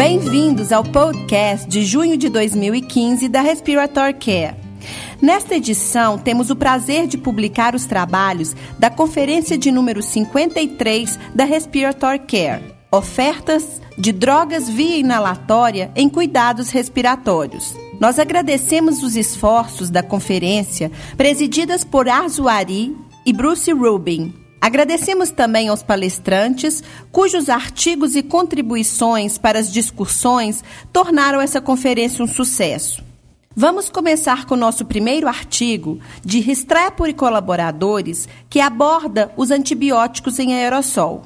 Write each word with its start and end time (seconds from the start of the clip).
Bem-vindos 0.00 0.72
ao 0.72 0.82
podcast 0.82 1.68
de 1.68 1.84
junho 1.84 2.16
de 2.16 2.30
2015 2.30 3.28
da 3.28 3.42
Respiratory 3.42 4.14
Care. 4.14 4.56
Nesta 5.20 5.56
edição, 5.56 6.16
temos 6.16 6.48
o 6.48 6.56
prazer 6.56 7.06
de 7.06 7.18
publicar 7.18 7.74
os 7.74 7.84
trabalhos 7.84 8.56
da 8.78 8.88
conferência 8.88 9.58
de 9.58 9.70
número 9.70 10.02
53 10.02 11.18
da 11.34 11.44
Respiratory 11.44 12.20
Care, 12.20 12.64
ofertas 12.90 13.78
de 13.98 14.10
drogas 14.10 14.70
via 14.70 14.96
inalatória 14.96 15.92
em 15.94 16.08
cuidados 16.08 16.70
respiratórios. 16.70 17.76
Nós 18.00 18.18
agradecemos 18.18 19.02
os 19.02 19.16
esforços 19.16 19.90
da 19.90 20.02
conferência, 20.02 20.90
presididas 21.14 21.84
por 21.84 22.08
Arzuari 22.08 22.96
e 23.26 23.34
Bruce 23.34 23.70
Rubin. 23.70 24.32
Agradecemos 24.60 25.30
também 25.30 25.68
aos 25.68 25.82
palestrantes, 25.82 26.82
cujos 27.10 27.48
artigos 27.48 28.14
e 28.14 28.22
contribuições 28.22 29.38
para 29.38 29.58
as 29.58 29.72
discussões 29.72 30.62
tornaram 30.92 31.40
essa 31.40 31.60
conferência 31.60 32.22
um 32.22 32.28
sucesso. 32.28 33.02
Vamos 33.56 33.88
começar 33.90 34.44
com 34.44 34.54
o 34.54 34.58
nosso 34.58 34.84
primeiro 34.84 35.26
artigo 35.26 35.98
de 36.24 36.40
Restrepo 36.40 37.06
e 37.06 37.14
colaboradores, 37.14 38.28
que 38.48 38.60
aborda 38.60 39.32
os 39.36 39.50
antibióticos 39.50 40.38
em 40.38 40.54
aerossol. 40.54 41.22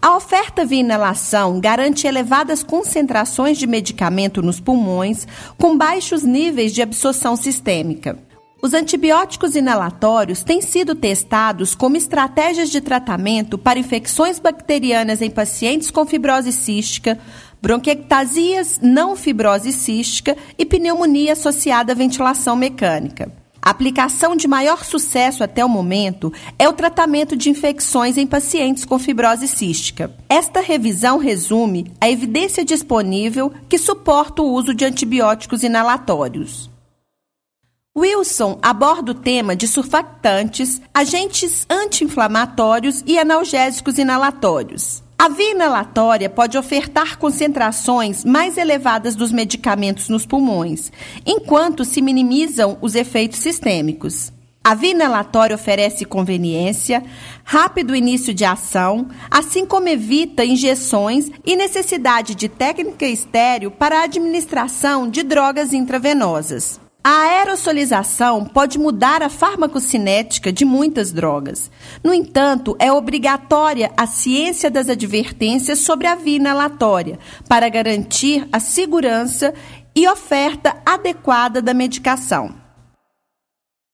A 0.00 0.16
oferta 0.16 0.64
via 0.64 0.80
inalação 0.80 1.60
garante 1.60 2.06
elevadas 2.06 2.62
concentrações 2.62 3.56
de 3.56 3.66
medicamento 3.66 4.42
nos 4.42 4.60
pulmões, 4.60 5.26
com 5.56 5.76
baixos 5.76 6.22
níveis 6.22 6.72
de 6.72 6.82
absorção 6.82 7.36
sistêmica. 7.36 8.18
Os 8.64 8.72
antibióticos 8.72 9.54
inalatórios 9.54 10.42
têm 10.42 10.62
sido 10.62 10.94
testados 10.94 11.74
como 11.74 11.98
estratégias 11.98 12.70
de 12.70 12.80
tratamento 12.80 13.58
para 13.58 13.78
infecções 13.78 14.38
bacterianas 14.38 15.20
em 15.20 15.28
pacientes 15.28 15.90
com 15.90 16.06
fibrose 16.06 16.50
cística, 16.50 17.18
bronquiectasias 17.60 18.80
não 18.80 19.16
fibrose 19.16 19.70
cística 19.70 20.34
e 20.56 20.64
pneumonia 20.64 21.34
associada 21.34 21.92
à 21.92 21.94
ventilação 21.94 22.56
mecânica. 22.56 23.30
A 23.60 23.68
aplicação 23.68 24.34
de 24.34 24.48
maior 24.48 24.82
sucesso 24.82 25.44
até 25.44 25.62
o 25.62 25.68
momento 25.68 26.32
é 26.58 26.66
o 26.66 26.72
tratamento 26.72 27.36
de 27.36 27.50
infecções 27.50 28.16
em 28.16 28.26
pacientes 28.26 28.86
com 28.86 28.98
fibrose 28.98 29.46
cística. 29.46 30.10
Esta 30.26 30.62
revisão 30.62 31.18
resume 31.18 31.92
a 32.00 32.08
evidência 32.08 32.64
disponível 32.64 33.52
que 33.68 33.76
suporta 33.76 34.40
o 34.40 34.50
uso 34.50 34.72
de 34.72 34.86
antibióticos 34.86 35.62
inalatórios. 35.62 36.72
Wilson 37.96 38.58
aborda 38.60 39.12
o 39.12 39.14
tema 39.14 39.54
de 39.54 39.68
surfactantes, 39.68 40.82
agentes 40.92 41.64
anti-inflamatórios 41.70 43.04
e 43.06 43.16
analgésicos 43.16 43.98
inalatórios. 43.98 45.00
A 45.16 45.28
via 45.28 45.52
inalatória 45.52 46.28
pode 46.28 46.58
ofertar 46.58 47.16
concentrações 47.18 48.24
mais 48.24 48.58
elevadas 48.58 49.14
dos 49.14 49.30
medicamentos 49.30 50.08
nos 50.08 50.26
pulmões, 50.26 50.90
enquanto 51.24 51.84
se 51.84 52.02
minimizam 52.02 52.76
os 52.82 52.96
efeitos 52.96 53.38
sistêmicos. 53.38 54.32
A 54.64 54.74
via 54.74 54.90
inalatória 54.90 55.54
oferece 55.54 56.04
conveniência, 56.04 57.00
rápido 57.44 57.94
início 57.94 58.34
de 58.34 58.44
ação, 58.44 59.06
assim 59.30 59.64
como 59.64 59.88
evita 59.88 60.44
injeções 60.44 61.30
e 61.46 61.54
necessidade 61.54 62.34
de 62.34 62.48
técnica 62.48 63.06
estéreo 63.06 63.70
para 63.70 64.00
a 64.00 64.04
administração 64.04 65.08
de 65.08 65.22
drogas 65.22 65.72
intravenosas. 65.72 66.82
A 67.06 67.24
aerosolização 67.24 68.46
pode 68.46 68.78
mudar 68.78 69.22
a 69.22 69.28
farmacocinética 69.28 70.50
de 70.50 70.64
muitas 70.64 71.12
drogas. 71.12 71.70
No 72.02 72.14
entanto, 72.14 72.74
é 72.78 72.90
obrigatória 72.90 73.92
a 73.94 74.06
ciência 74.06 74.70
das 74.70 74.88
advertências 74.88 75.80
sobre 75.80 76.06
a 76.06 76.14
via 76.14 76.36
inalatória 76.36 77.18
para 77.46 77.68
garantir 77.68 78.48
a 78.50 78.58
segurança 78.58 79.52
e 79.94 80.08
oferta 80.08 80.78
adequada 80.86 81.60
da 81.60 81.74
medicação. 81.74 82.54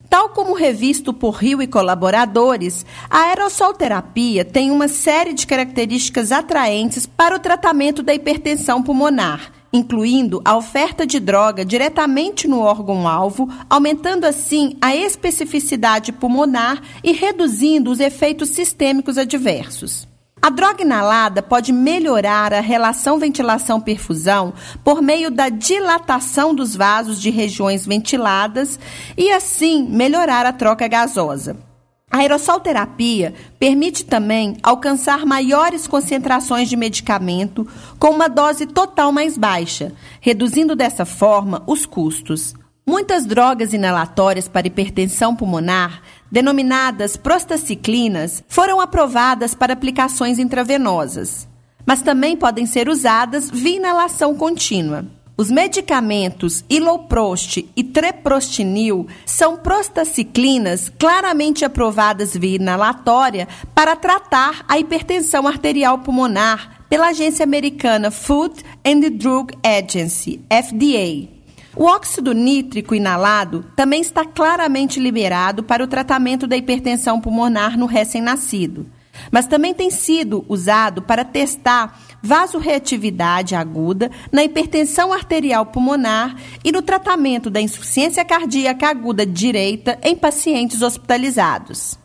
Tal 0.09 0.29
como 0.29 0.55
revisto 0.55 1.13
por 1.13 1.35
Rio 1.35 1.61
e 1.61 1.67
colaboradores, 1.67 2.87
a 3.11 3.23
aerossolterapia 3.23 4.45
tem 4.45 4.71
uma 4.71 4.87
série 4.87 5.33
de 5.33 5.49
características 5.49 6.31
atraentes 6.31 7.07
para 7.07 7.35
o 7.35 7.41
tratamento 7.41 8.05
da 8.05 8.15
hipertensão 8.15 8.81
pulmonar 8.81 9.60
incluindo 9.73 10.41
a 10.45 10.57
oferta 10.57 11.07
de 11.07 11.21
droga 11.21 11.65
diretamente 11.65 12.49
no 12.49 12.61
órgão-alvo, 12.61 13.49
aumentando 13.69 14.25
assim 14.25 14.77
a 14.81 14.95
especificidade 14.95 16.13
pulmonar 16.13 16.83
e 17.05 17.13
reduzindo 17.13 17.91
os 17.91 18.01
efeitos 18.01 18.51
sistêmicos 18.51 19.17
adversos. 19.17 20.09
A 20.43 20.49
droga 20.49 20.83
inalada 20.83 21.43
pode 21.43 21.71
melhorar 21.71 22.55
a 22.55 22.61
relação 22.61 23.19
ventilação-perfusão 23.19 24.55
por 24.83 25.03
meio 25.03 25.31
da 25.31 25.51
dilatação 25.51 26.55
dos 26.55 26.75
vasos 26.75 27.21
de 27.21 27.29
regiões 27.29 27.87
ventiladas 27.87 28.79
e, 29.19 29.31
assim, 29.31 29.87
melhorar 29.87 30.47
a 30.47 30.53
troca 30.53 30.89
gasosa. 30.89 31.70
A 32.11 32.19
aerossolterapia 32.19 33.33
permite 33.57 34.05
também 34.05 34.57
alcançar 34.65 35.25
maiores 35.25 35.87
concentrações 35.87 36.69
de 36.69 36.77
medicamento 36.77 37.65
com 38.01 38.09
uma 38.09 38.29
dose 38.29 38.67
total 38.67 39.13
mais 39.13 39.39
baixa, 39.39 39.93
reduzindo 40.21 40.75
dessa 40.75 41.05
forma 41.05 41.63
os 41.69 41.87
custos. 41.87 42.53
Muitas 42.85 43.25
drogas 43.25 43.73
inalatórias 43.73 44.49
para 44.49 44.67
hipertensão 44.67 45.37
pulmonar, 45.37 46.03
denominadas 46.29 47.17
prostaciclinas, 47.17 48.43
foram 48.49 48.81
aprovadas 48.81 49.55
para 49.55 49.73
aplicações 49.73 50.41
intravenosas, 50.41 51.47
mas 51.87 52.03
também 52.03 52.37
podem 52.37 52.67
ser 52.67 52.89
usadas 52.89 53.49
via 53.49 53.77
inalação 53.77 54.35
contínua. 54.35 55.05
Os 55.41 55.51
medicamentos 55.51 56.63
Iloprost 56.69 57.67
e 57.75 57.83
Treprostinil 57.83 59.07
são 59.25 59.57
prostaciclinas 59.57 60.93
claramente 60.99 61.65
aprovadas 61.65 62.37
via 62.37 62.57
inalatória 62.57 63.49
para 63.75 63.97
tratar 63.97 64.63
a 64.69 64.79
hipertensão 64.79 65.49
arterial 65.49 66.01
pulmonar 66.01 66.85
pela 66.91 67.09
agência 67.09 67.43
americana 67.43 68.11
Food 68.11 68.63
and 68.85 69.01
Drug 69.13 69.55
Agency, 69.65 70.45
FDA. 70.51 71.31
O 71.75 71.85
óxido 71.85 72.35
nítrico 72.35 72.95
inalado 72.95 73.65
também 73.75 74.03
está 74.03 74.27
claramente 74.27 75.01
liberado 75.01 75.63
para 75.63 75.83
o 75.83 75.89
tratamento 75.89 76.47
da 76.47 76.55
hipertensão 76.55 77.19
pulmonar 77.19 77.79
no 77.79 77.87
recém-nascido 77.87 78.87
mas 79.31 79.47
também 79.47 79.75
tem 79.75 79.91
sido 79.91 80.45
usado 80.49 81.03
para 81.03 81.25
testar 81.25 81.99
vasorreatividade 82.23 83.55
aguda 83.55 84.11
na 84.31 84.45
hipertensão 84.45 85.13
arterial 85.13 85.67
pulmonar 85.67 86.37
e 86.65 86.73
no 86.73 86.83
tratamento 86.83 87.51
da 87.51 87.61
insuficiência 87.61 88.25
cardíaca 88.25 88.89
aguda 88.89 89.25
direita 89.25 89.99
em 90.03 90.17
pacientes 90.17 90.83
hospitalizados. 90.83 91.99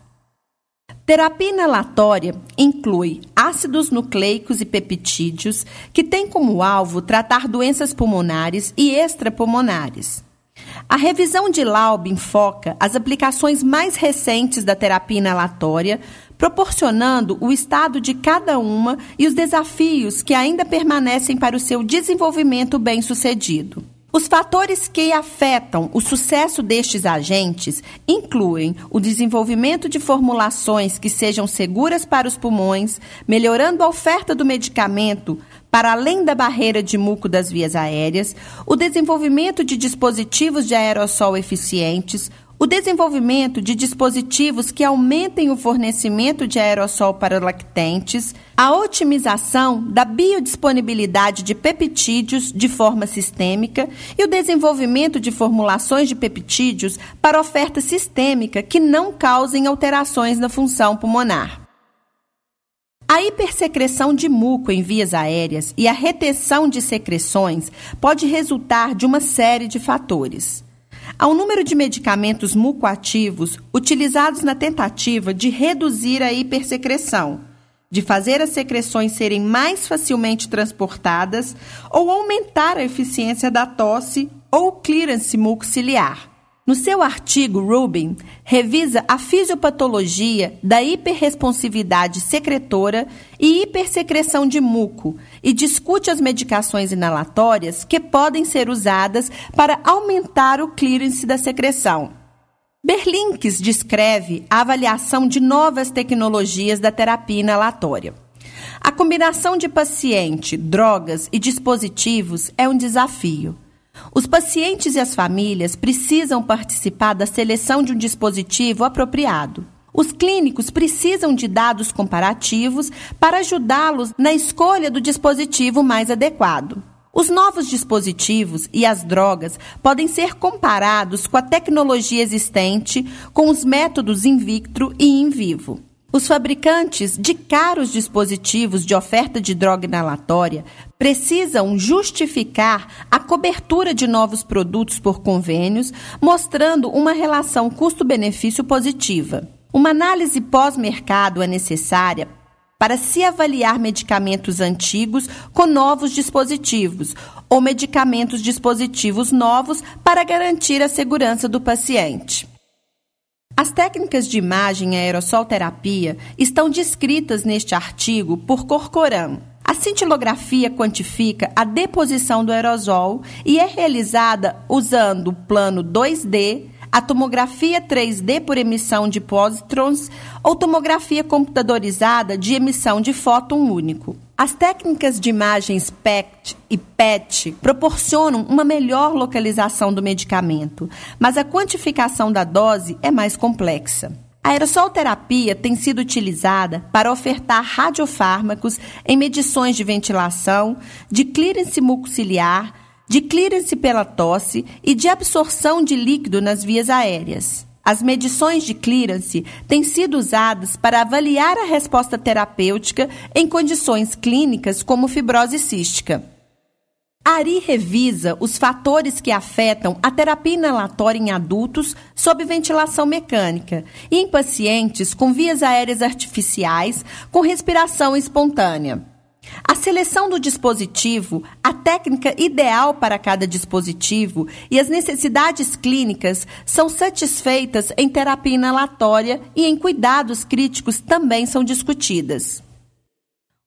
Terapia 1.05 1.49
inalatória 1.49 2.33
inclui 2.57 3.21
ácidos 3.35 3.91
nucleicos 3.91 4.59
e 4.59 4.65
peptídeos 4.65 5.63
que 5.93 6.03
têm 6.03 6.27
como 6.27 6.63
alvo 6.63 6.99
tratar 6.99 7.47
doenças 7.47 7.93
pulmonares 7.93 8.73
e 8.75 8.95
extrapulmonares. 8.95 10.25
A 10.87 10.95
revisão 10.95 11.49
de 11.49 11.63
Laub 11.63 12.15
foca 12.15 12.77
as 12.79 12.95
aplicações 12.95 13.61
mais 13.61 13.95
recentes 13.95 14.63
da 14.63 14.75
terapia 14.75 15.17
inalatória 15.17 15.99
proporcionando 16.38 17.38
o 17.40 17.51
estado 17.51 18.00
de 18.00 18.13
cada 18.13 18.59
uma 18.59 18.97
e 19.18 19.28
os 19.28 19.34
desafios 19.34 20.22
que 20.22 20.34
ainda 20.34 20.66
permanecem 20.66 21.38
para 21.38 21.56
o 21.56 21.59
seu 21.59 21.84
desenvolvimento 21.84 22.78
bem-sucedido. 22.78 23.84
Os 24.16 24.28
fatores 24.28 24.88
que 24.88 25.12
afetam 25.12 25.90
o 25.91 26.00
sucesso 26.00 26.63
destes 26.63 27.06
agentes 27.06 27.84
incluem 28.07 28.73
o 28.90 28.97
desenvolvimento 28.97 29.90
de 29.90 30.00
formulações 30.00 30.97
que 30.97 31.09
sejam 31.09 31.46
seguras 31.46 32.06
para 32.06 32.25
os 32.25 32.38
pulmões, 32.38 33.02
melhorando 33.28 33.84
a 33.84 33.90
oferta 33.90 34.34
do 34.34 34.46
medicamento 34.46 35.38
para 35.70 35.91
além 35.91 36.23
da 36.23 36.34
barreira 36.34 36.81
de 36.81 36.97
muco 36.97 37.28
das 37.28 37.52
vias 37.52 37.76
aéreas, 37.76 38.34
o 38.66 38.78
desenvolvimento 38.78 39.61
de 39.61 39.76
dispositivos 39.76 40.66
de 40.66 40.73
aerossol 40.73 41.35
eficientes, 41.35 42.31
o 42.57 42.66
desenvolvimento 42.66 43.61
de 43.61 43.75
dispositivos 43.75 44.72
que 44.72 44.84
aumentem 44.84 45.52
o 45.52 45.57
fornecimento 45.57 46.47
de 46.47 46.57
aerossol 46.57 47.13
para 47.13 47.43
lactentes, 47.43 48.34
a 48.55 48.73
otimização 48.73 49.84
da 49.84 50.05
biodisponibilidade 50.05 51.43
de 51.43 51.53
peptídeos 51.53 52.53
de 52.53 52.69
forma 52.69 53.05
sistêmica 53.05 53.90
e 54.17 54.23
o 54.23 54.28
desenvolvimento 54.28 55.19
de 55.19 55.31
formulações 55.31 56.07
de 56.07 56.16
peptídeos 56.16 56.97
para 57.22 57.40
oferta 57.40 57.81
sistêmica 57.81 58.63
que 58.63 58.79
não 58.79 59.11
causem 59.11 59.67
alterações 59.67 60.40
na 60.40 60.47
função 60.47 60.96
pulmonar. 60.96 61.61
A 63.07 63.22
hipersecreção 63.22 64.16
de 64.16 64.28
muco 64.28 64.72
em 64.72 64.81
vias 64.81 65.13
aéreas 65.13 65.73
e 65.78 65.87
a 65.87 65.91
retenção 65.91 66.67
de 66.67 66.81
secreções 66.81 67.72
pode 68.02 68.25
resultar 68.25 68.96
de 68.96 69.05
uma 69.05 69.19
série 69.19 69.67
de 69.67 69.78
fatores 69.78 70.65
ao 71.17 71.34
número 71.34 71.63
de 71.63 71.75
medicamentos 71.75 72.55
mucoativos 72.55 73.57
utilizados 73.73 74.41
na 74.41 74.55
tentativa 74.55 75.34
de 75.34 75.49
reduzir 75.49 76.22
a 76.22 76.31
hipersecreção, 76.31 77.41
de 77.90 78.02
fazer 78.02 78.41
as 78.41 78.49
secreções 78.49 79.13
serem 79.13 79.41
mais 79.41 79.87
facilmente 79.87 80.49
transportadas 80.49 81.55
ou 81.91 82.11
aumentar 82.11 82.78
a 82.78 82.84
eficiência 82.84 83.49
da 83.49 83.66
tosse 83.66 84.29
ou 84.52 84.73
clearance 84.73 85.37
mucociliar. 85.37 86.34
No 86.67 86.73
seu 86.73 87.03
artigo, 87.03 87.59
Rubin 87.59 88.17
revisa 88.44 89.06
a 89.08 89.20
fisiopatologia 89.20 90.58
da 90.64 90.82
hiperresponsividade 90.82 92.20
secretora 92.20 93.08
e 93.40 93.62
hipersecreção 93.62 94.47
de 94.47 94.59
muco 94.59 95.16
e 95.44 95.53
discute 95.53 96.09
as 96.09 96.20
medicações 96.20 96.91
inalatórias 96.91 97.84
que 97.84 98.00
podem 98.00 98.44
ser 98.44 98.67
usadas 98.67 99.32
para 99.56 99.79
aumentar 99.84 100.59
o 100.59 100.70
clearance 100.70 101.23
da 101.23 101.38
secreção. 101.38 102.14
Berlinks 102.84 103.62
descreve 103.62 104.44
a 104.50 104.62
avaliação 104.62 105.28
de 105.28 105.40
novas 105.40 105.91
tecnologias 105.91 106.79
da 106.79 106.91
terapia 106.91 107.41
inalatória. 107.41 108.16
A 108.82 108.91
combinação 108.91 109.56
de 109.56 109.70
paciente, 109.70 110.58
drogas 110.58 111.29
e 111.32 111.38
dispositivos 111.38 112.52
é 112.58 112.67
um 112.67 112.76
desafio. 112.76 113.56
Os 114.13 114.25
pacientes 114.25 114.95
e 114.95 114.99
as 114.99 115.15
famílias 115.15 115.75
precisam 115.75 116.41
participar 116.41 117.13
da 117.13 117.25
seleção 117.25 117.83
de 117.83 117.93
um 117.93 117.97
dispositivo 117.97 118.83
apropriado. 118.83 119.65
Os 119.93 120.11
clínicos 120.11 120.69
precisam 120.69 121.33
de 121.33 121.47
dados 121.47 121.91
comparativos 121.91 122.91
para 123.19 123.37
ajudá-los 123.37 124.13
na 124.17 124.33
escolha 124.33 124.91
do 124.91 124.99
dispositivo 124.99 125.81
mais 125.81 126.11
adequado. 126.11 126.83
Os 127.13 127.29
novos 127.29 127.69
dispositivos 127.69 128.67
e 128.73 128.85
as 128.85 129.01
drogas 129.01 129.57
podem 129.81 130.05
ser 130.05 130.35
comparados 130.35 131.25
com 131.25 131.37
a 131.37 131.41
tecnologia 131.41 132.21
existente, 132.21 133.09
com 133.33 133.49
os 133.49 133.63
métodos 133.63 134.25
in 134.25 134.37
vitro 134.37 134.93
e 134.99 135.21
in 135.21 135.29
vivo. 135.29 135.79
Os 136.16 136.28
fabricantes 136.28 137.17
de 137.17 137.34
caros 137.34 137.91
dispositivos 137.91 138.85
de 138.85 138.96
oferta 138.96 139.41
de 139.41 139.53
droga 139.53 139.85
inalatória 139.85 140.64
precisam 140.97 141.78
justificar 141.78 143.06
a 143.12 143.20
cobertura 143.20 143.94
de 143.94 144.08
novos 144.08 144.41
produtos 144.41 144.97
por 144.97 145.20
convênios, 145.20 145.91
mostrando 146.22 146.88
uma 146.88 147.12
relação 147.12 147.70
custo-benefício 147.70 148.64
positiva. 148.64 149.46
Uma 149.73 149.90
análise 149.90 150.40
pós-mercado 150.40 151.44
é 151.44 151.47
necessária 151.47 152.29
para 152.79 152.96
se 152.96 153.22
avaliar 153.22 153.78
medicamentos 153.78 154.62
antigos 154.62 155.28
com 155.52 155.66
novos 155.66 156.12
dispositivos 156.12 157.14
ou 157.50 157.59
medicamentos 157.59 158.41
dispositivos 158.41 159.34
novos 159.34 159.84
para 160.02 160.23
garantir 160.23 160.82
a 160.82 160.88
segurança 160.88 161.50
do 161.50 161.59
paciente. 161.59 162.54
As 163.57 163.72
técnicas 163.72 164.28
de 164.28 164.37
imagem 164.37 164.96
e 164.96 164.97
aerossol 164.97 165.46
terapia 165.46 166.17
estão 166.37 166.69
descritas 166.69 167.46
neste 167.46 167.73
artigo 167.73 168.35
por 168.35 168.66
Corcoran. 168.66 169.37
A 169.63 169.73
cintilografia 169.73 170.69
quantifica 170.69 171.49
a 171.55 171.63
deposição 171.63 172.43
do 172.43 172.52
aerosol 172.52 173.22
e 173.46 173.57
é 173.57 173.66
realizada 173.66 174.57
usando 174.67 175.29
o 175.29 175.34
plano 175.34 175.81
2D, 175.81 176.66
a 176.91 177.02
tomografia 177.02 177.79
3D 177.81 178.41
por 178.41 178.57
emissão 178.57 179.07
de 179.07 179.22
pósitrons 179.22 180.11
ou 180.43 180.53
tomografia 180.53 181.23
computadorizada 181.23 182.37
de 182.37 182.55
emissão 182.55 182.99
de 182.99 183.13
fóton 183.13 183.72
único. 183.72 184.17
As 184.37 184.53
técnicas 184.53 185.17
de 185.17 185.29
imagens 185.29 185.90
PET 185.90 186.58
e 186.70 186.78
PET 186.78 187.55
proporcionam 187.61 188.41
uma 188.41 188.66
melhor 188.66 189.14
localização 189.14 189.93
do 189.93 190.03
medicamento, 190.03 190.90
mas 191.17 191.37
a 191.37 191.46
quantificação 191.46 192.29
da 192.29 192.43
dose 192.43 192.97
é 193.02 193.09
mais 193.09 193.37
complexa. 193.37 194.11
A 194.43 194.49
aerossol 194.49 194.90
terapia 194.90 195.55
tem 195.55 195.73
sido 195.78 195.99
utilizada 195.99 196.85
para 196.91 197.09
ofertar 197.09 197.64
radiofármacos 197.64 198.78
em 199.05 199.16
medições 199.16 199.78
de 199.78 199.85
ventilação, 199.85 200.76
de 201.09 201.23
clearance 201.23 201.79
mucociliar, 201.79 202.73
de 203.08 203.22
clearance 203.22 203.73
pela 203.73 204.03
tosse 204.03 204.66
e 204.84 204.93
de 204.93 205.08
absorção 205.08 205.81
de 205.81 205.96
líquido 205.96 206.41
nas 206.41 206.61
vias 206.61 206.90
aéreas. 206.90 207.66
As 207.85 208.02
medições 208.02 208.64
de 208.64 208.73
clearance 208.73 209.46
têm 209.67 209.84
sido 209.84 210.17
usadas 210.17 210.76
para 210.76 211.02
avaliar 211.02 211.55
a 211.55 211.66
resposta 211.66 212.17
terapêutica 212.17 213.08
em 213.35 213.47
condições 213.47 214.16
clínicas 214.16 214.82
como 214.82 215.08
fibrose 215.08 215.59
cística. 215.59 216.23
Ari 217.23 217.59
revisa 217.59 218.35
os 218.40 218.58
fatores 218.58 219.22
que 219.22 219.32
afetam 219.32 219.97
a 220.02 220.09
terapia 220.09 220.53
inalatória 220.53 221.20
em 221.20 221.32
adultos 221.32 221.96
sob 222.16 222.43
ventilação 222.43 223.05
mecânica 223.05 223.85
e 224.09 224.17
em 224.17 224.28
pacientes 224.29 225.14
com 225.14 225.31
vias 225.31 225.61
aéreas 225.61 226.02
artificiais 226.02 227.05
com 227.31 227.41
respiração 227.41 228.17
espontânea. 228.17 229.15
A 229.63 229.75
seleção 229.75 230.29
do 230.29 230.40
dispositivo, 230.40 231.43
a 231.63 231.73
técnica 231.73 232.34
ideal 232.37 232.93
para 232.96 233.17
cada 233.17 233.47
dispositivo 233.47 234.47
e 234.69 234.79
as 234.79 234.90
necessidades 234.90 235.75
clínicas 235.75 236.47
são 236.66 236.90
satisfeitas 236.90 237.91
em 237.97 238.09
terapia 238.09 238.55
inalatória 238.55 239.41
e 239.55 239.66
em 239.66 239.78
cuidados 239.78 240.43
críticos 240.43 240.99
também 240.99 241.46
são 241.46 241.63
discutidas. 241.63 242.63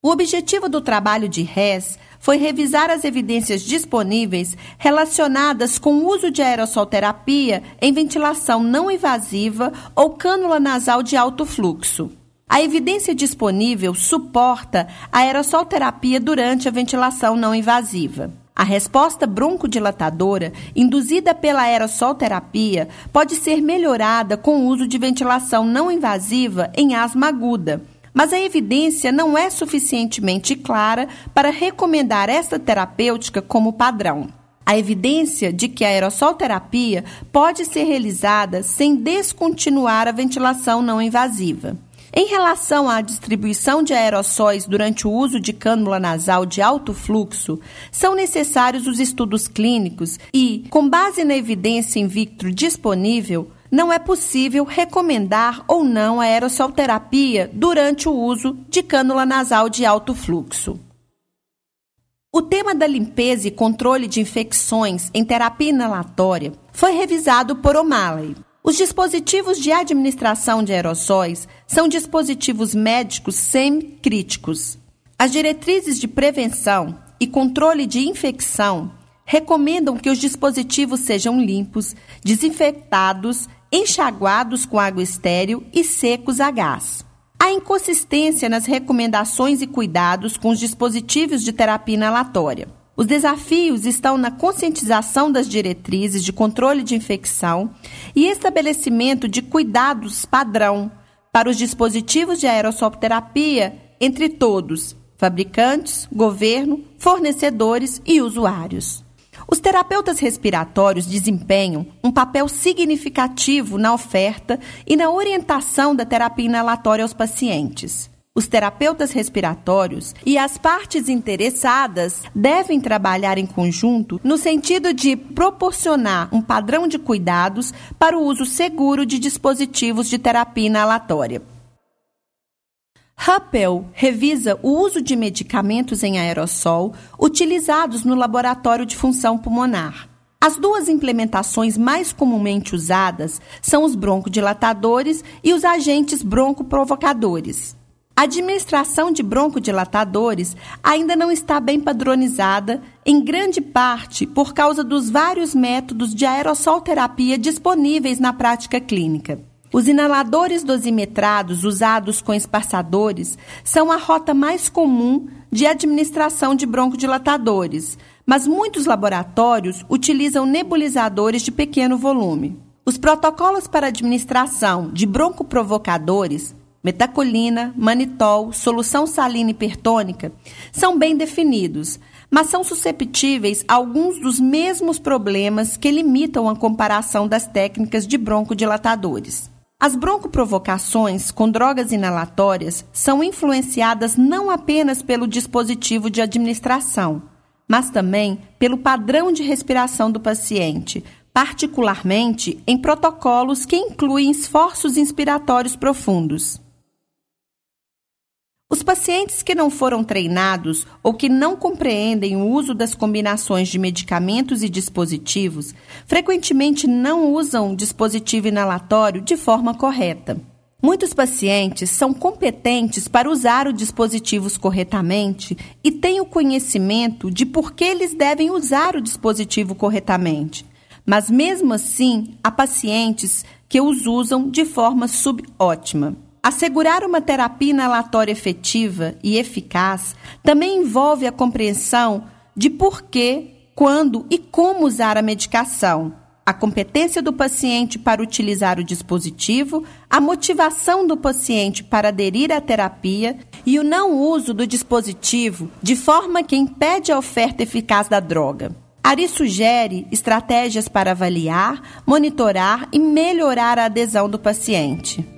O 0.01 0.11
objetivo 0.11 0.69
do 0.69 0.81
trabalho 0.81 1.29
de 1.29 1.43
Hess 1.43 1.99
foi 2.21 2.37
revisar 2.37 2.89
as 2.91 3.05
evidências 3.05 3.63
disponíveis 3.63 4.57
relacionadas 4.79 5.79
com 5.79 5.95
o 5.95 6.09
uso 6.09 6.31
de 6.31 6.41
aerossolterapia 6.41 7.63
em 7.81 7.93
ventilação 7.93 8.63
não 8.63 8.91
invasiva 8.91 9.73
ou 9.97 10.11
cânula 10.11 10.61
nasal 10.61 11.03
de 11.03 11.17
alto 11.17 11.45
fluxo. 11.45 12.11
A 12.49 12.63
evidência 12.63 13.15
disponível 13.15 13.95
suporta 13.95 14.89
a 15.13 15.19
aerossolterapia 15.19 16.19
durante 16.19 16.67
a 16.67 16.71
ventilação 16.71 17.37
não 17.37 17.55
invasiva. 17.55 18.33
A 18.57 18.65
resposta 18.65 19.27
broncodilatadora 19.27 20.53
induzida 20.75 21.35
pela 21.35 21.63
aerossolterapia 21.63 22.89
pode 23.13 23.37
ser 23.37 23.61
melhorada 23.61 24.37
com 24.37 24.63
o 24.63 24.67
uso 24.67 24.89
de 24.89 24.97
ventilação 24.97 25.65
não 25.65 25.93
invasiva 25.93 26.73
em 26.75 26.95
asma 26.95 27.29
aguda, 27.29 27.83
mas 28.15 28.33
a 28.33 28.41
evidência 28.41 29.13
não 29.13 29.37
é 29.37 29.51
suficientemente 29.51 30.57
clara 30.57 31.07
para 31.35 31.51
recomendar 31.51 32.31
esta 32.31 32.59
terapêutica 32.59 33.43
como 33.43 33.75
padrão. 33.75 34.27
A 34.65 34.77
evidência 34.77 35.53
de 35.53 35.69
que 35.69 35.85
a 35.85 35.89
aerossolterapia 35.89 37.05
pode 37.31 37.65
ser 37.67 37.85
realizada 37.85 38.63
sem 38.63 38.97
descontinuar 38.97 40.09
a 40.09 40.13
ventilação 40.13 40.83
não 40.83 41.01
invasiva. 41.01 41.77
Em 42.19 42.27
relação 42.27 42.89
à 42.91 43.01
distribuição 43.01 43.81
de 43.81 43.95
aerossóis 43.95 44.67
durante 44.67 45.07
o 45.07 45.13
uso 45.13 45.39
de 45.39 45.53
cânula 45.53 46.01
nasal 46.01 46.45
de 46.45 46.61
alto 46.61 46.93
fluxo, 46.93 47.61
são 47.93 48.13
necessários 48.17 48.89
os 48.89 48.99
estudos 48.99 49.47
clínicos 49.47 50.19
e, 50.35 50.65
com 50.69 50.89
base 50.89 51.23
na 51.23 51.37
evidência 51.37 52.01
in 52.01 52.09
vitro 52.09 52.53
disponível, 52.53 53.53
não 53.71 53.93
é 53.93 54.01
possível 54.01 54.65
recomendar 54.65 55.63
ou 55.69 55.85
não 55.85 56.21
a 56.21 56.25
aerossolterapia 56.25 57.49
durante 57.55 58.09
o 58.09 58.13
uso 58.13 58.59
de 58.69 58.83
cânula 58.83 59.25
nasal 59.25 59.69
de 59.69 59.87
alto 59.87 60.13
fluxo. 60.13 60.77
O 62.33 62.43
tema 62.43 62.75
da 62.75 62.89
limpeza 62.89 63.47
e 63.47 63.53
controle 63.53 64.09
de 64.09 64.21
infecções 64.21 65.09
em 65.15 65.25
terapia 65.25 65.69
inalatória 65.69 66.53
foi 66.73 66.91
revisado 66.95 67.55
por 67.55 67.77
O'Malley. 67.77 68.35
Os 68.63 68.77
dispositivos 68.77 69.59
de 69.59 69.73
administração 69.73 70.63
de 70.63 70.73
aerossóis 70.73 71.49
são 71.67 71.89
dispositivos 71.89 72.75
médicos 72.75 73.37
semi-críticos. 73.37 74.79
As 75.19 75.33
diretrizes 75.33 75.99
de 75.99 76.07
prevenção 76.07 76.99
e 77.21 77.27
controle 77.27 77.87
de 77.87 78.01
infecção 78.01 78.93
recomendam 79.25 79.97
que 79.97 80.11
os 80.11 80.19
dispositivos 80.19 81.01
sejam 81.01 81.41
limpos, 81.41 81.95
desinfetados, 82.25 83.49
enxaguados 83.71 84.65
com 84.65 84.79
água 84.79 85.03
estéril 85.03 85.65
e 85.73 85.85
secos 85.85 86.41
a 86.41 86.51
gás. 86.51 87.05
Há 87.39 87.53
inconsistência 87.53 88.49
nas 88.49 88.67
recomendações 88.67 89.63
e 89.63 89.67
cuidados 89.67 90.37
com 90.37 90.51
os 90.51 90.59
dispositivos 90.59 91.43
de 91.43 91.53
terapia 91.53 91.95
inalatória. 91.95 92.78
Os 92.99 93.07
desafios 93.07 93.87
estão 93.87 94.19
na 94.19 94.29
conscientização 94.29 95.31
das 95.31 95.49
diretrizes 95.49 96.25
de 96.25 96.33
controle 96.33 96.83
de 96.83 96.97
infecção 96.97 97.71
e 98.13 98.27
estabelecimento 98.27 99.29
de 99.29 99.41
cuidados 99.41 100.25
padrão 100.25 100.91
para 101.31 101.49
os 101.49 101.57
dispositivos 101.57 102.41
de 102.41 102.49
aerossolterapia 102.49 103.73
entre 104.01 104.29
todos, 104.29 104.97
fabricantes, 105.17 106.09
governo, 106.13 106.85
fornecedores 106.99 108.03
e 108.05 108.21
usuários. 108.21 109.05
Os 109.47 109.61
terapeutas 109.61 110.19
respiratórios 110.19 111.07
desempenham 111.07 111.87
um 112.03 112.11
papel 112.11 112.49
significativo 112.49 113.79
na 113.79 113.95
oferta 113.95 114.59
e 114.85 114.97
na 114.97 115.09
orientação 115.09 115.95
da 115.95 116.05
terapia 116.05 116.47
inalatória 116.47 117.05
aos 117.05 117.15
pacientes. 117.15 118.11
Os 118.39 118.47
terapeutas 118.47 119.11
respiratórios 119.11 120.15
e 120.25 120.39
as 120.39 120.57
partes 120.57 121.09
interessadas 121.09 122.23
devem 122.33 122.81
trabalhar 122.81 123.37
em 123.37 123.45
conjunto 123.45 124.21
no 124.23 124.39
sentido 124.39 124.95
de 124.95 125.17
proporcionar 125.17 126.33
um 126.33 126.41
padrão 126.41 126.87
de 126.87 127.01
cuidados 127.01 127.75
para 127.99 128.17
o 128.17 128.23
uso 128.23 128.45
seguro 128.45 129.05
de 129.05 129.19
dispositivos 129.19 130.09
de 130.09 130.19
terapia 130.19 130.69
inalatória. 130.69 131.43
Rappel 133.17 133.87
revisa 133.93 134.57
o 134.63 134.71
uso 134.71 135.03
de 135.03 135.17
medicamentos 135.17 136.05
em 136.05 136.21
aerossol 136.21 136.95
utilizados 137.19 138.05
no 138.05 138.15
laboratório 138.15 138.87
de 138.87 138.97
função 138.97 139.37
pulmonar. 139.37 140.09
As 140.41 140.57
duas 140.57 140.89
implementações 140.89 141.77
mais 141.77 142.13
comumente 142.13 142.73
usadas 142.73 143.41
são 143.61 143.83
os 143.83 143.97
broncodilatadores 143.97 145.25
e 145.43 145.53
os 145.53 145.65
agentes 145.65 146.23
broncoprovocadores. 146.23 147.77
A 148.19 148.23
administração 148.23 149.13
de 149.13 149.23
broncodilatadores 149.23 150.57
ainda 150.83 151.15
não 151.15 151.31
está 151.31 151.61
bem 151.61 151.79
padronizada, 151.79 152.83
em 153.07 153.23
grande 153.23 153.61
parte 153.61 154.27
por 154.27 154.53
causa 154.53 154.83
dos 154.83 155.09
vários 155.09 155.55
métodos 155.55 156.13
de 156.13 156.27
aerossol 156.27 156.81
terapia 156.81 157.39
disponíveis 157.39 158.19
na 158.19 158.33
prática 158.33 158.81
clínica. 158.81 159.41
Os 159.73 159.87
inaladores 159.87 160.65
dosimetrados 160.65 161.63
usados 161.63 162.21
com 162.21 162.35
espaçadores 162.35 163.39
são 163.63 163.89
a 163.93 163.97
rota 163.97 164.35
mais 164.35 164.69
comum 164.69 165.29
de 165.49 165.65
administração 165.65 166.57
de 166.57 166.67
broncodilatadores, 166.67 167.97
mas 168.27 168.49
muitos 168.49 168.85
laboratórios 168.85 169.87
utilizam 169.89 170.45
nebulizadores 170.45 171.43
de 171.43 171.53
pequeno 171.53 171.97
volume. 171.97 172.61
Os 172.85 172.99
protocolos 172.99 173.69
para 173.69 173.87
administração 173.87 174.91
de 174.91 175.07
broncoprovocadores, 175.07 176.57
metacolina, 176.83 177.75
manitol, 177.77 178.53
solução 178.53 179.07
salina 179.07 179.51
hipertônica, 179.51 180.33
são 180.73 180.99
bem 180.99 181.17
definidos, 181.17 181.99
mas 182.31 182.49
são 182.49 182.63
susceptíveis 182.63 183.65
a 183.67 183.75
alguns 183.75 184.21
dos 184.21 184.39
mesmos 184.39 184.99
problemas 184.99 185.77
que 185.77 185.91
limitam 185.91 186.49
a 186.49 186.57
comparação 186.57 187.27
das 187.27 187.47
técnicas 187.47 188.07
de 188.07 188.17
broncodilatadores. 188.17 189.51
As 189.81 189.95
broncoprovocações 189.95 191.31
com 191.31 191.49
drogas 191.49 191.93
inalatórias 191.93 192.85
são 192.93 193.23
influenciadas 193.23 194.17
não 194.17 194.51
apenas 194.51 195.03
pelo 195.03 195.27
dispositivo 195.27 196.11
de 196.11 196.21
administração, 196.21 197.23
mas 197.69 197.89
também 197.89 198.41
pelo 198.59 198.79
padrão 198.79 199.31
de 199.31 199.43
respiração 199.43 200.11
do 200.11 200.19
paciente, 200.19 201.05
particularmente 201.33 202.61
em 202.67 202.77
protocolos 202.77 203.65
que 203.65 203.77
incluem 203.77 204.33
esforços 204.33 204.97
inspiratórios 204.97 205.77
profundos. 205.77 206.61
Os 208.71 208.83
pacientes 208.83 209.43
que 209.43 209.55
não 209.55 209.71
foram 209.71 210.05
treinados 210.05 210.87
ou 211.03 211.15
que 211.15 211.27
não 211.27 211.57
compreendem 211.57 212.37
o 212.37 212.51
uso 212.51 212.75
das 212.75 212.95
combinações 212.95 213.69
de 213.69 213.79
medicamentos 213.79 214.63
e 214.63 214.69
dispositivos 214.69 215.75
frequentemente 216.07 216.87
não 216.87 217.33
usam 217.33 217.73
o 217.73 217.77
dispositivo 217.77 218.49
inalatório 218.49 219.23
de 219.23 219.39
forma 219.39 219.75
correta. 219.75 220.39
Muitos 220.83 221.15
pacientes 221.15 221.89
são 221.89 222.13
competentes 222.13 223.09
para 223.09 223.31
usar 223.31 223.67
os 223.67 223.75
dispositivos 223.75 224.59
corretamente 224.59 225.57
e 225.83 225.91
têm 225.91 226.21
o 226.21 226.27
conhecimento 226.27 227.31
de 227.31 227.47
por 227.47 227.73
que 227.73 227.85
eles 227.85 228.13
devem 228.13 228.51
usar 228.51 228.95
o 228.97 229.01
dispositivo 229.01 229.75
corretamente. 229.75 230.67
Mas 231.07 231.31
mesmo 231.31 231.73
assim, 231.73 232.35
há 232.45 232.51
pacientes 232.51 233.47
que 233.67 233.81
os 233.81 234.05
usam 234.05 234.51
de 234.51 234.67
forma 234.67 235.09
subótima. 235.09 236.28
Assegurar 236.49 237.05
uma 237.05 237.21
terapia 237.21 237.73
inalatória 237.73 238.33
efetiva 238.33 239.17
e 239.23 239.37
eficaz 239.37 240.17
também 240.43 240.79
envolve 240.79 241.27
a 241.27 241.31
compreensão 241.31 242.25
de 242.57 242.71
por 242.71 243.03
que, 243.03 243.69
quando 243.75 244.25
e 244.31 244.39
como 244.39 244.87
usar 244.87 245.19
a 245.19 245.23
medicação, 245.23 246.15
a 246.47 246.55
competência 246.55 247.21
do 247.21 247.35
paciente 247.35 247.99
para 247.99 248.23
utilizar 248.23 248.81
o 248.81 248.83
dispositivo, 248.83 249.85
a 250.09 250.23
motivação 250.23 251.07
do 251.07 251.19
paciente 251.19 251.85
para 251.85 252.09
aderir 252.09 252.51
à 252.51 252.63
terapia 252.63 253.37
e 253.67 253.79
o 253.79 253.85
não 253.85 254.17
uso 254.17 254.55
do 254.55 254.67
dispositivo 254.67 255.71
de 255.83 255.95
forma 255.95 256.43
que 256.43 256.57
impede 256.57 257.13
a 257.13 257.19
oferta 257.19 257.63
eficaz 257.63 258.09
da 258.09 258.21
droga. 258.21 258.75
Ari 259.05 259.29
sugere 259.29 260.07
estratégias 260.11 260.89
para 260.89 261.11
avaliar, 261.11 262.03
monitorar 262.07 262.89
e 262.91 262.99
melhorar 262.99 263.79
a 263.79 263.85
adesão 263.85 264.31
do 264.31 264.39
paciente. 264.39 265.38